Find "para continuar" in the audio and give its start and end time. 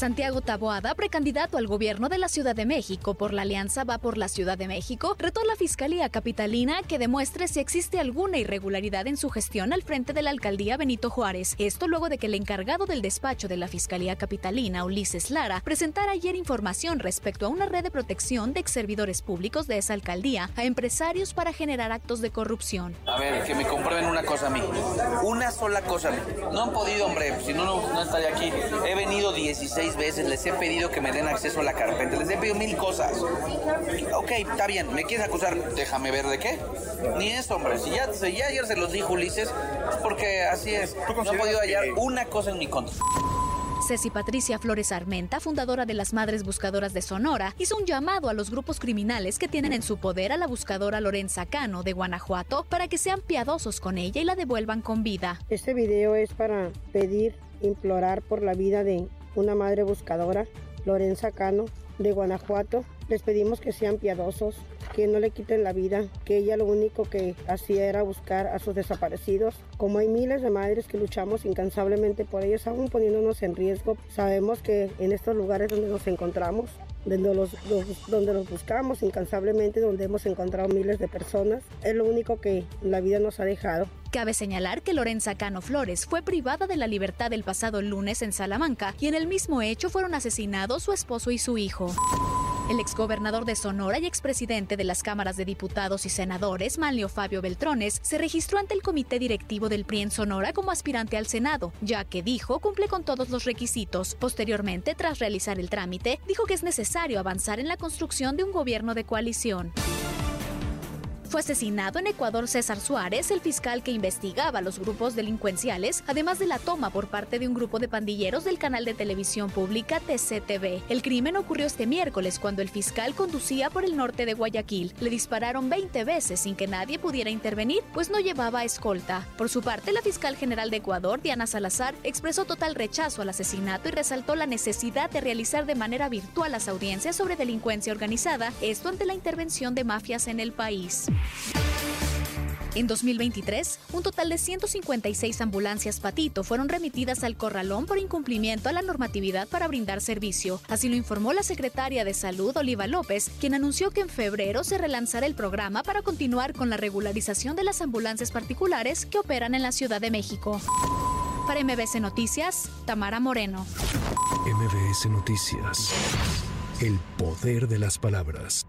155.82-156.54